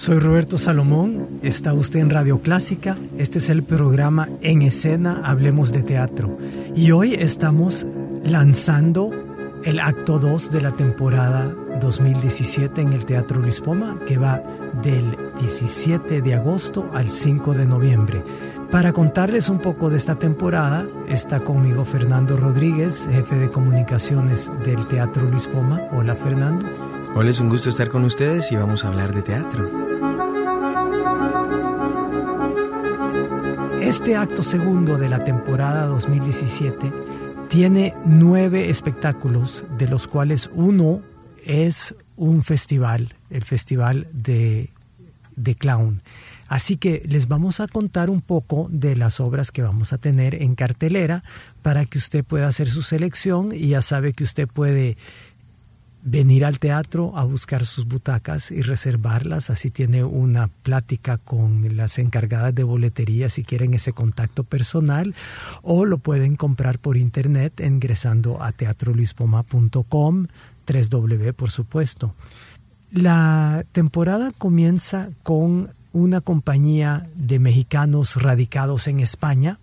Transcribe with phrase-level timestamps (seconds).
[0.00, 5.72] soy Roberto Salomón, está usted en Radio Clásica, este es el programa En Escena, Hablemos
[5.72, 6.38] de Teatro.
[6.74, 7.86] Y hoy estamos
[8.24, 9.10] lanzando
[9.62, 14.42] el acto 2 de la temporada 2017 en el Teatro Luis Poma, que va
[14.82, 18.22] del 17 de agosto al 5 de noviembre.
[18.70, 24.86] Para contarles un poco de esta temporada, está conmigo Fernando Rodríguez, jefe de comunicaciones del
[24.88, 25.82] Teatro Luis Poma.
[25.92, 26.89] Hola Fernando.
[27.12, 29.68] Hola, es un gusto estar con ustedes y vamos a hablar de teatro.
[33.82, 36.92] Este acto segundo de la temporada 2017
[37.48, 41.02] tiene nueve espectáculos, de los cuales uno
[41.44, 44.70] es un festival, el Festival de,
[45.34, 46.02] de Clown.
[46.50, 50.34] Así que les vamos a contar un poco de las obras que vamos a tener
[50.42, 51.22] en cartelera
[51.62, 54.96] para que usted pueda hacer su selección y ya sabe que usted puede
[56.02, 61.98] venir al teatro a buscar sus butacas y reservarlas, así tiene una plática con las
[61.98, 65.14] encargadas de boletería si quieren ese contacto personal,
[65.62, 70.26] o lo pueden comprar por internet ingresando a teatroluispoma.com,
[70.66, 72.14] 3W por supuesto.
[72.92, 79.58] La temporada comienza con una compañía de mexicanos radicados en España,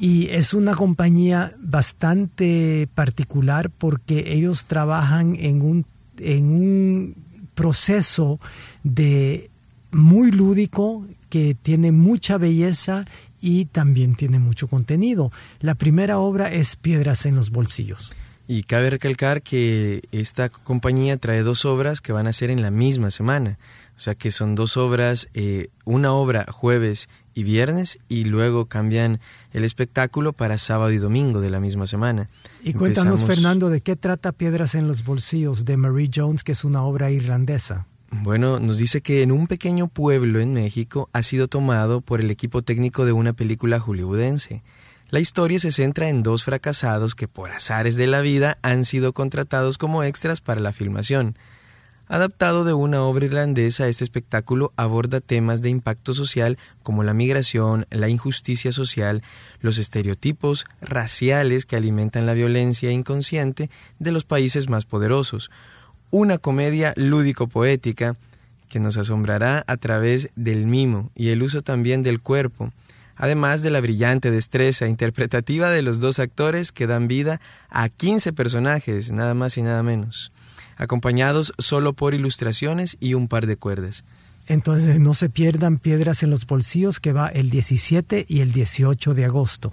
[0.00, 5.84] y es una compañía bastante particular porque ellos trabajan en un,
[6.16, 7.14] en un
[7.54, 8.40] proceso
[8.82, 9.50] de
[9.92, 13.04] muy lúdico que tiene mucha belleza
[13.42, 15.32] y también tiene mucho contenido.
[15.60, 18.10] La primera obra es Piedras en los bolsillos.
[18.48, 22.70] Y cabe recalcar que esta compañía trae dos obras que van a ser en la
[22.70, 23.58] misma semana.
[23.98, 29.18] O sea que son dos obras, eh, una obra jueves y viernes y luego cambian
[29.52, 32.28] el espectáculo para sábado y domingo de la misma semana.
[32.62, 36.64] Y cuéntanos, Fernando, ¿de qué trata Piedras en los Bolsillos de Marie Jones, que es
[36.64, 37.86] una obra irlandesa?
[38.10, 42.30] Bueno, nos dice que en un pequeño pueblo en México ha sido tomado por el
[42.30, 44.62] equipo técnico de una película hollywoodense.
[45.08, 49.12] La historia se centra en dos fracasados que por azares de la vida han sido
[49.12, 51.36] contratados como extras para la filmación.
[52.10, 57.86] Adaptado de una obra irlandesa, este espectáculo aborda temas de impacto social como la migración,
[57.88, 59.22] la injusticia social,
[59.60, 63.70] los estereotipos raciales que alimentan la violencia inconsciente
[64.00, 65.52] de los países más poderosos.
[66.10, 68.16] Una comedia lúdico-poética
[68.68, 72.72] que nos asombrará a través del mimo y el uso también del cuerpo,
[73.14, 78.32] además de la brillante destreza interpretativa de los dos actores que dan vida a 15
[78.32, 80.32] personajes, nada más y nada menos
[80.80, 84.02] acompañados solo por ilustraciones y un par de cuerdas.
[84.46, 89.14] Entonces no se pierdan piedras en los bolsillos que va el 17 y el 18
[89.14, 89.70] de agosto.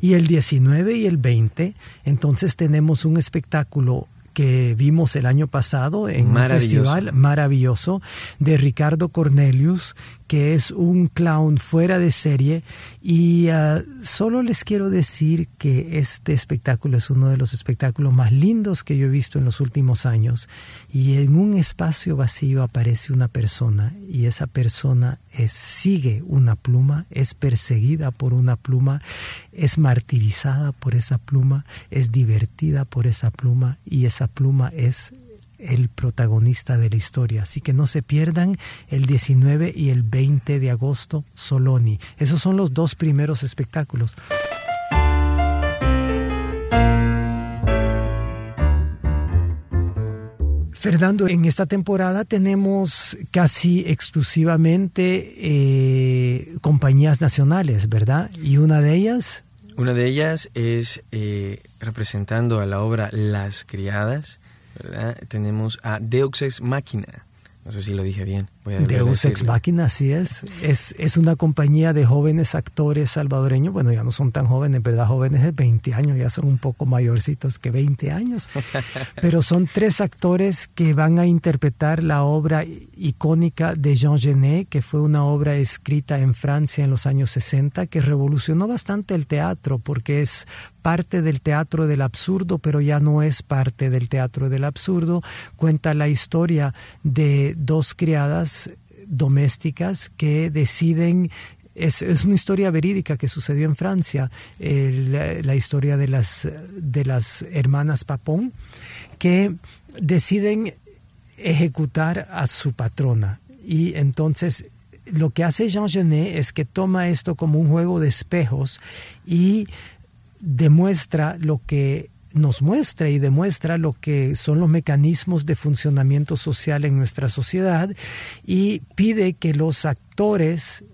[0.00, 1.74] Y el 19 y el 20,
[2.04, 8.02] entonces tenemos un espectáculo que vimos el año pasado en un festival maravilloso
[8.38, 9.94] de Ricardo Cornelius,
[10.34, 12.64] que es un clown fuera de serie.
[13.00, 18.32] Y ah, solo les quiero decir que este espectáculo es uno de los espectáculos más
[18.32, 20.48] lindos que yo he visto en los últimos años.
[20.92, 27.06] Y en un espacio vacío aparece una persona y esa persona es, sigue una pluma,
[27.10, 29.02] es perseguida por una pluma,
[29.52, 35.14] es martirizada por esa pluma, es divertida por esa pluma y esa pluma es
[35.64, 37.42] el protagonista de la historia.
[37.42, 38.56] Así que no se pierdan
[38.88, 41.98] el 19 y el 20 de agosto Soloni.
[42.18, 44.16] Esos son los dos primeros espectáculos.
[50.84, 58.30] Fernando, en esta temporada tenemos casi exclusivamente eh, compañías nacionales, ¿verdad?
[58.42, 59.44] Y una de ellas...
[59.78, 64.40] Una de ellas es eh, representando a la obra Las Criadas,
[65.28, 67.24] tenemos a Deux Ex Machina,
[67.64, 68.48] no sé si lo dije bien.
[68.64, 70.44] Deus Ex Machina, así es.
[70.62, 70.94] es.
[70.98, 73.74] Es una compañía de jóvenes actores salvadoreños.
[73.74, 75.06] Bueno, ya no son tan jóvenes, ¿verdad?
[75.06, 78.48] Jóvenes de 20 años, ya son un poco mayorcitos que 20 años.
[79.20, 82.64] Pero son tres actores que van a interpretar la obra
[82.96, 87.86] icónica de Jean Genet, que fue una obra escrita en Francia en los años 60,
[87.86, 90.46] que revolucionó bastante el teatro, porque es
[90.80, 95.22] parte del teatro del absurdo, pero ya no es parte del teatro del absurdo.
[95.56, 98.53] Cuenta la historia de dos criadas
[99.06, 101.30] domésticas que deciden
[101.74, 108.04] es, una historia verídica que sucedió en Francia, la, historia de las, de las hermanas
[108.04, 108.52] Papón,
[109.18, 109.54] que
[110.00, 110.74] deciden
[111.36, 113.40] ejecutar a su patrona.
[113.66, 114.66] Y entonces
[115.06, 118.80] lo que hace Jean Genet es que toma esto como un juego de espejos
[119.26, 119.66] y
[120.40, 126.84] demuestra lo que nos muestra y demuestra lo que son los mecanismos de funcionamiento social
[126.84, 127.88] en nuestra sociedad
[128.44, 130.84] y pide que los actores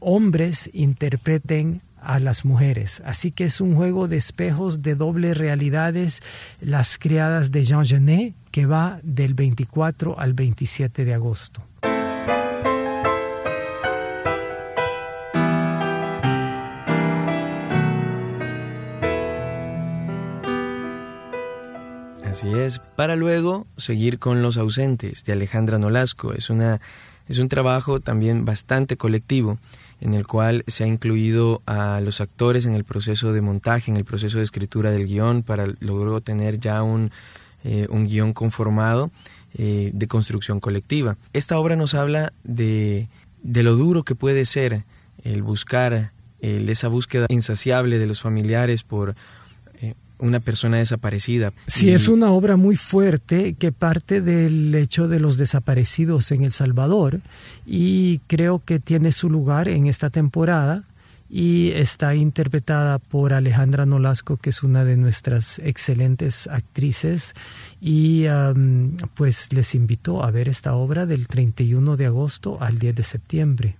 [0.00, 3.02] hombres interpreten a las mujeres.
[3.04, 6.22] Así que es un juego de espejos de doble realidades,
[6.60, 11.62] las criadas de Jean Genet, que va del 24 al 27 de agosto.
[22.78, 26.32] Para luego seguir con Los ausentes de Alejandra Nolasco.
[26.32, 26.80] Es, una,
[27.28, 29.58] es un trabajo también bastante colectivo
[30.00, 33.96] en el cual se ha incluido a los actores en el proceso de montaje, en
[33.96, 37.10] el proceso de escritura del guion, para luego tener ya un,
[37.64, 39.10] eh, un guion conformado
[39.54, 41.16] eh, de construcción colectiva.
[41.32, 43.08] Esta obra nos habla de,
[43.42, 44.84] de lo duro que puede ser
[45.24, 49.14] el buscar, esa búsqueda insaciable de los familiares por
[50.20, 51.52] una persona desaparecida.
[51.66, 56.52] Sí, es una obra muy fuerte que parte del hecho de los desaparecidos en El
[56.52, 57.20] Salvador
[57.66, 60.84] y creo que tiene su lugar en esta temporada
[61.30, 67.34] y está interpretada por Alejandra Nolasco, que es una de nuestras excelentes actrices
[67.80, 68.24] y
[69.14, 73.76] pues les invito a ver esta obra del 31 de agosto al 10 de septiembre.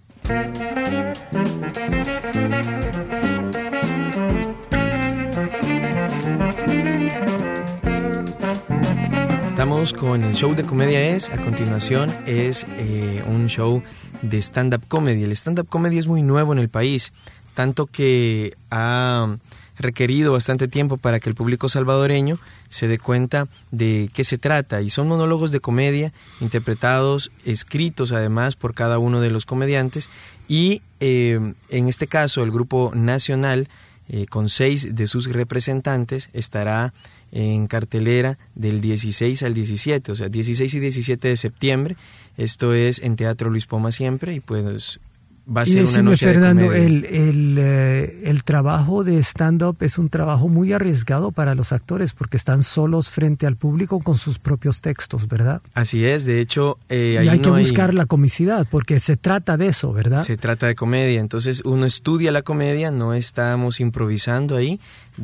[9.60, 13.82] Estamos con el show de comedia es, a continuación es eh, un show
[14.22, 15.22] de stand-up comedy.
[15.24, 17.12] El stand-up comedy es muy nuevo en el país,
[17.52, 19.36] tanto que ha
[19.78, 22.38] requerido bastante tiempo para que el público salvadoreño
[22.70, 24.80] se dé cuenta de qué se trata.
[24.80, 30.08] Y son monólogos de comedia interpretados, escritos además por cada uno de los comediantes.
[30.48, 33.68] Y eh, en este caso el grupo nacional,
[34.08, 36.94] eh, con seis de sus representantes, estará
[37.32, 41.96] en cartelera del 16 al 17, o sea, 16 y 17 de septiembre.
[42.36, 45.00] Esto es en Teatro Luis Poma siempre y pues
[45.46, 49.98] va a ser una noche Fernando, de el, el, eh, el, trabajo de stand-up es
[49.98, 54.38] un trabajo muy arriesgado para los actores porque están solos frente al público con sus
[54.38, 55.60] propios textos, ¿verdad?
[55.74, 56.78] Así es, de hecho...
[56.88, 60.22] Eh, y hay que buscar la comicidad porque se trata de eso, ¿verdad?
[60.22, 64.78] Se trata de comedia, entonces uno estudia la comedia, no estamos improvisando ahí,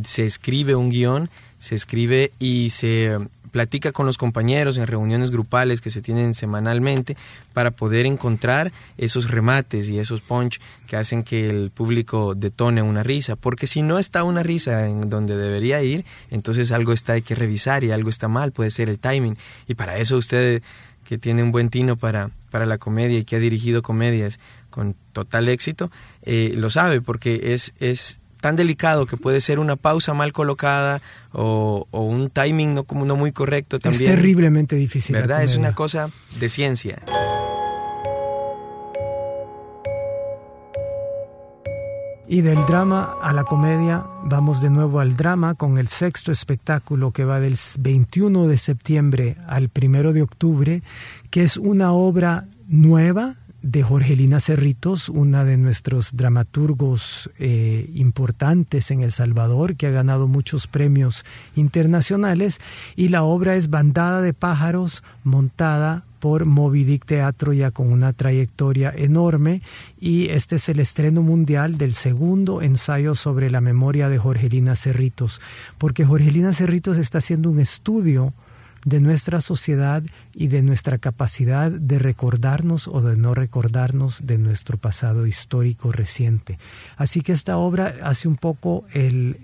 [0.05, 3.19] se escribe un guion se escribe y se
[3.57, 7.17] platica con los compañeros en reuniones grupales que se tienen semanalmente
[7.55, 13.03] para poder encontrar esos remates y esos punch que hacen que el público detone una
[13.03, 13.35] risa.
[13.35, 17.35] Porque si no está una risa en donde debería ir, entonces algo está hay que
[17.35, 19.39] revisar y algo está mal, puede ser el timing.
[19.67, 20.63] Y para eso usted
[21.09, 24.95] que tiene un buen tino para, para la comedia y que ha dirigido comedias con
[25.15, 25.91] total éxito,
[26.25, 31.03] eh, lo sabe porque es, es tan delicado que puede ser una pausa mal colocada
[31.33, 34.05] o, un timing no, como no muy correcto también.
[34.05, 35.17] Es terriblemente difícil.
[35.17, 35.43] ¿Verdad?
[35.43, 37.03] Es una cosa de ciencia.
[42.29, 47.11] Y del drama a la comedia, vamos de nuevo al drama con el sexto espectáculo
[47.11, 50.83] que va del 21 de septiembre al 1 de octubre,
[51.31, 59.01] que es una obra nueva, de Jorgelina Cerritos, una de nuestros dramaturgos eh, importantes en
[59.01, 62.61] El Salvador, que ha ganado muchos premios internacionales,
[62.95, 68.13] y la obra es Bandada de pájaros, montada por Moby Dick Teatro ya con una
[68.13, 69.63] trayectoria enorme
[70.01, 75.41] y este es el estreno mundial del segundo ensayo sobre la memoria de Jorgelina Cerritos,
[75.79, 78.33] porque Jorgelina Cerritos está haciendo un estudio
[78.87, 84.79] de nuestra sociedad y de nuestra capacidad de recordarnos o de no recordarnos de nuestro
[84.79, 86.61] pasado histórico reciente.
[86.97, 89.37] Así que esta obra hace un poco el,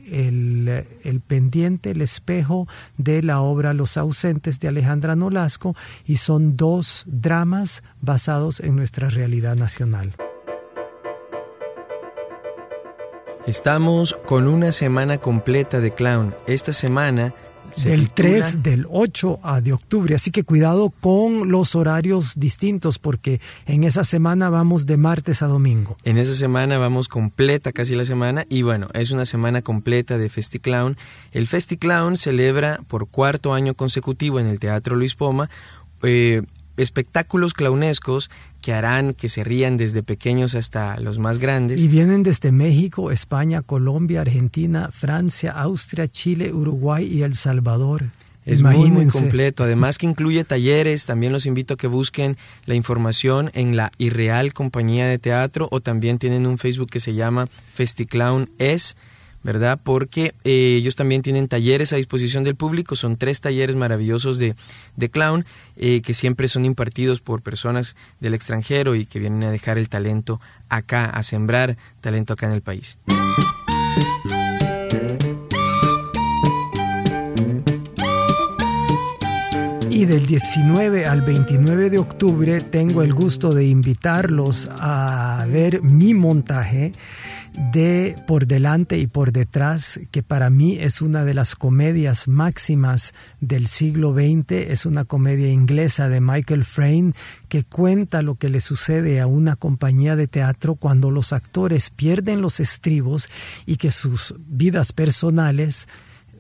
[1.02, 2.68] el, pendiente, el espejo
[2.99, 5.75] de la obra Los ausentes de Alejandra Nolasco
[6.06, 10.14] y son dos dramas basados en nuestra realidad nacional.
[13.44, 16.32] Estamos con una semana completa de clown.
[16.46, 17.34] Esta semana
[17.85, 20.14] del 3, del 8 a de octubre.
[20.14, 25.47] Así que cuidado con los horarios distintos porque en esa semana vamos de martes a
[25.47, 25.97] domingo.
[26.05, 30.29] En esa semana vamos completa casi la semana y bueno, es una semana completa de
[30.29, 30.97] FestiClown.
[31.33, 35.49] El FestiClown celebra por cuarto año consecutivo en el Teatro Luis Poma
[36.02, 36.43] eh,
[36.76, 38.31] espectáculos clownescos
[38.62, 41.83] que harán que se rían desde pequeños hasta los más grandes.
[41.83, 48.07] Y vienen desde México, España, Colombia, Argentina, Francia, Austria, Chile, Uruguay y El Salvador.
[48.45, 49.64] Es muy, muy completo.
[49.64, 51.07] Además que incluye talleres.
[51.07, 55.81] También los invito a que busquen la información en la Irreal Compañía de Teatro o
[55.81, 58.97] también tienen un Facebook que se llama FestiClown Es
[59.42, 59.80] ¿verdad?
[59.82, 64.54] Porque eh, ellos también tienen talleres a disposición del público, son tres talleres maravillosos de,
[64.96, 65.44] de clown
[65.76, 69.88] eh, que siempre son impartidos por personas del extranjero y que vienen a dejar el
[69.88, 72.99] talento acá, a sembrar talento acá en el país.
[79.90, 86.14] Y del 19 al 29 de octubre tengo el gusto de invitarlos a ver mi
[86.14, 86.92] montaje
[87.73, 93.12] de Por delante y por detrás, que para mí es una de las comedias máximas
[93.40, 97.14] del siglo XX, es una comedia inglesa de Michael Frayn
[97.49, 102.40] que cuenta lo que le sucede a una compañía de teatro cuando los actores pierden
[102.40, 103.28] los estribos
[103.66, 105.88] y que sus vidas personales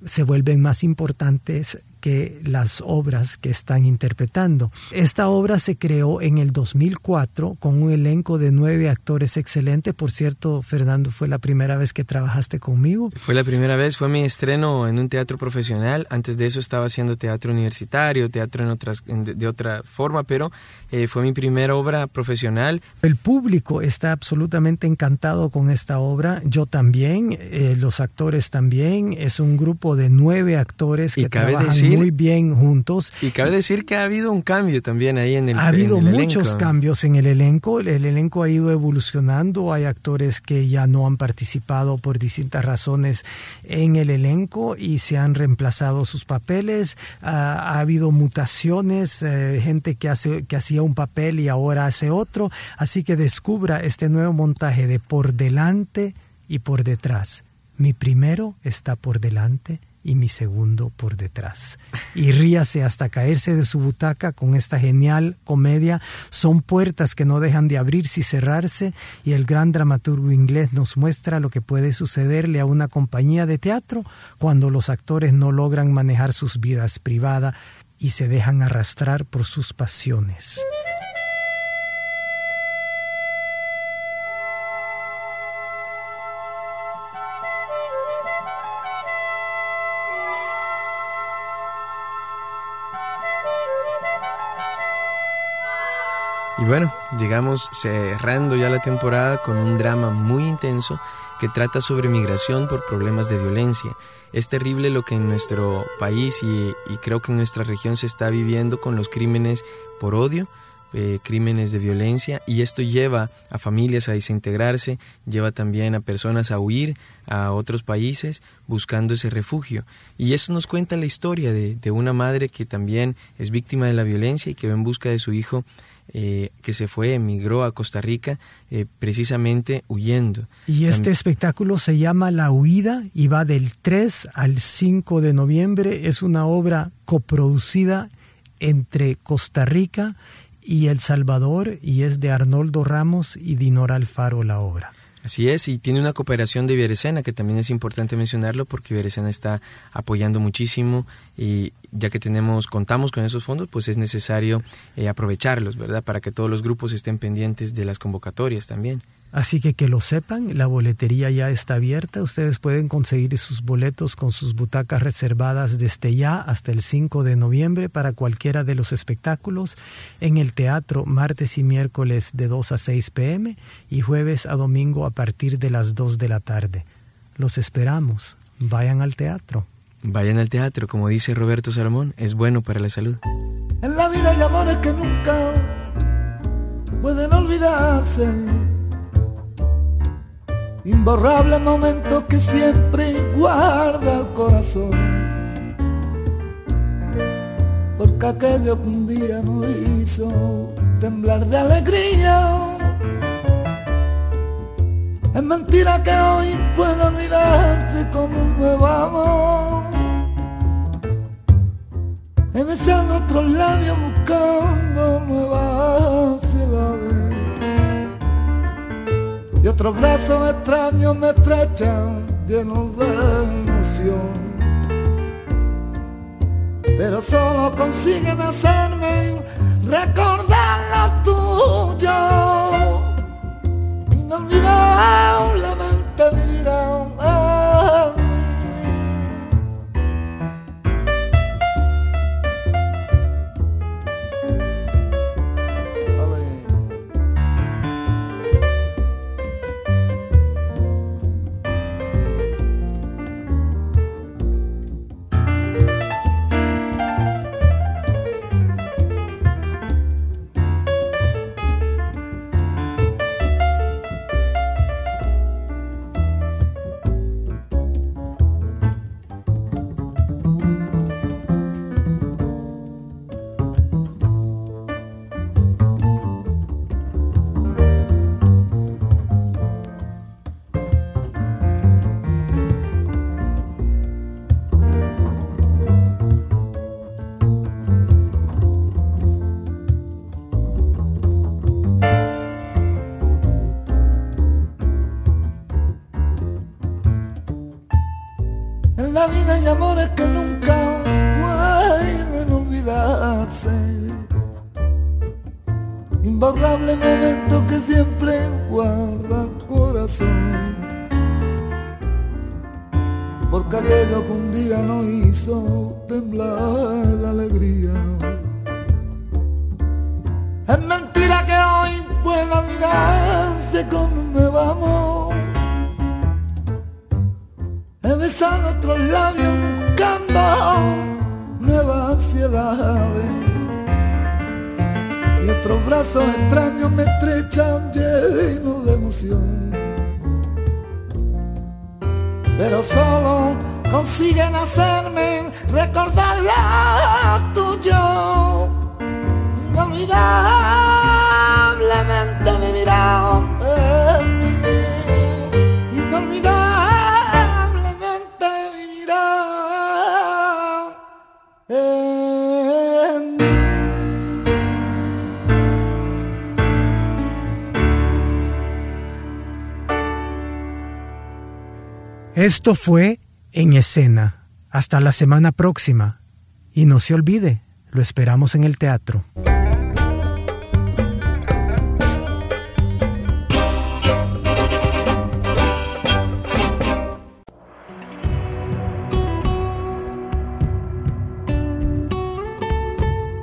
[0.04, 4.72] se vuelven más importantes que las obras que están interpretando.
[4.90, 9.94] Esta obra se creó en el 2004 con un elenco de nueve actores excelentes.
[9.94, 13.10] Por cierto, Fernando, fue la primera vez que trabajaste conmigo.
[13.16, 16.08] Fue la primera vez, fue mi estreno en un teatro profesional.
[16.10, 20.50] Antes de eso estaba haciendo teatro universitario, teatro en otras, de, otra forma, pero
[20.90, 22.82] eh, fue mi primera obra profesional.
[23.02, 26.42] El público está absolutamente encantado con esta obra.
[26.44, 29.14] Yo también, eh, los actores también.
[29.16, 33.12] Es un grupo de nueve actores que trabajan muy bien juntos.
[33.20, 36.56] Y cabe decir que ha habido un cambio también ahí en el Ha habido muchos
[36.56, 37.80] cambios en el elenco.
[37.80, 39.72] El elenco ha ido evolucionando.
[39.72, 43.24] Hay actores que ya no han participado por distintas razones
[43.64, 46.96] en el elenco y se han reemplazado sus papeles.
[47.20, 52.50] ha habido mutaciones, eh, gente que, hace, que hacía un papel y ahora hace otro.
[52.76, 56.14] Así que descubra este nuevo montaje de por delante
[56.48, 57.44] y por detrás.
[57.78, 61.78] Mi primero está por delante y mi segundo por detrás.
[62.14, 66.00] Y ríase hasta caerse de su butaca con esta genial comedia.
[66.30, 68.94] Son puertas que no dejan de abrirse y cerrarse
[69.24, 73.58] y el gran dramaturgo inglés nos muestra lo que puede sucederle a una compañía de
[73.58, 74.04] teatro
[74.38, 77.54] cuando los actores no logran manejar sus vidas privadas
[77.98, 80.60] y se dejan arrastrar por sus pasiones.
[96.72, 100.98] Bueno, llegamos cerrando ya la temporada con un drama muy intenso
[101.38, 103.94] que trata sobre migración por problemas de violencia.
[104.32, 108.30] Es terrible lo que en nuestro país y, creo que en nuestra región se está
[108.30, 109.66] viviendo con los crímenes
[110.00, 110.48] por odio,
[110.94, 116.50] eh, crímenes de violencia y esto lleva a familias a desintegrarse, lleva también a personas
[116.50, 119.84] a huir a otros países buscando ese refugio.
[120.16, 123.92] Y eso nos cuenta la historia de, de una madre que también es víctima de
[123.92, 125.66] la violencia y que va en busca de su hijo
[126.08, 128.38] eh, que se fue, emigró a Costa Rica
[128.70, 130.46] eh, precisamente huyendo.
[130.66, 136.08] Y este espectáculo se llama La Huida y va del 3 al 5 de noviembre.
[136.08, 138.10] Es una obra coproducida
[138.60, 140.16] entre Costa Rica
[140.62, 144.92] y El Salvador y es de Arnoldo Ramos y Dinora Alfaro la obra.
[145.24, 149.30] Así es, y tiene una cooperación de Iberescena, que también es importante mencionarlo porque Iberescena
[149.30, 149.60] está
[149.92, 151.06] apoyando muchísimo
[151.38, 154.62] y ya que tenemos, contamos con esos fondos, pues es necesario
[154.96, 156.02] eh, aprovecharlos, ¿verdad?
[156.02, 159.02] Para que todos los grupos estén pendientes de las convocatorias también.
[159.32, 162.22] Así que que lo sepan, la boletería ya está abierta.
[162.22, 167.36] Ustedes pueden conseguir sus boletos con sus butacas reservadas desde ya hasta el 5 de
[167.36, 169.78] noviembre para cualquiera de los espectáculos
[170.20, 173.56] en el teatro martes y miércoles de 2 a 6 pm
[173.88, 176.84] y jueves a domingo a partir de las 2 de la tarde.
[177.36, 178.36] Los esperamos.
[178.58, 179.66] Vayan al teatro.
[180.02, 183.16] Vayan al teatro, como dice Roberto Salomón, es bueno para la salud.
[183.80, 185.54] En la vida hay amores que nunca
[187.00, 188.28] pueden olvidarse.
[190.84, 194.90] Imborrable momento que siempre guarda el corazón.
[197.96, 202.58] Porque aquello que un día nos hizo temblar de alegría.
[205.32, 209.84] Es mentira que hoy pueda olvidarse con un nuevo amor.
[212.54, 216.51] He besado otros labios buscando nuevas
[219.62, 224.42] Y otros brazos extraños me estrechan llenos de emoción.
[226.82, 229.40] Pero solo consiguen hacerme
[229.86, 230.80] recordar
[231.24, 232.10] lo tuyo.
[234.10, 235.61] Inolvidablemente
[299.60, 300.76] y amores que nunca
[301.40, 303.70] pueden olvidarse.
[306.22, 308.34] Imborrable momento que siempre
[308.70, 310.76] guarda el corazón.
[313.50, 317.92] Porque aquello que un día nos hizo temblar la alegría.
[320.68, 325.11] Es mentira que hoy pueda mirarse con un nuevo amor
[328.22, 330.40] besan otros labios buscando
[331.58, 333.30] nuevas ansiedades.
[335.44, 339.72] Y otros brazos extraños me estrechan llenos de emoción.
[342.58, 343.56] Pero solo
[343.90, 348.00] consiguen hacerme recordar la tuya
[349.64, 351.11] inolvidable.
[372.42, 373.20] Esto fue
[373.52, 374.48] En Escena.
[374.68, 376.18] Hasta la semana próxima.
[376.74, 377.60] Y no se olvide,
[377.92, 379.24] lo esperamos en el teatro.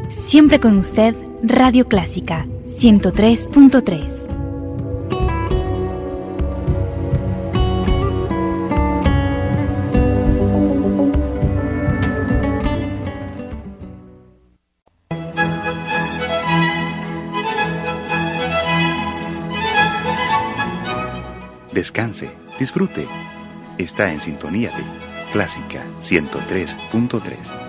[0.09, 4.18] Siempre con usted, Radio Clásica 103.3.
[21.79, 23.07] Descanse, disfrute.
[23.77, 24.83] Está en sintonía de
[25.31, 27.68] Clásica 103.3.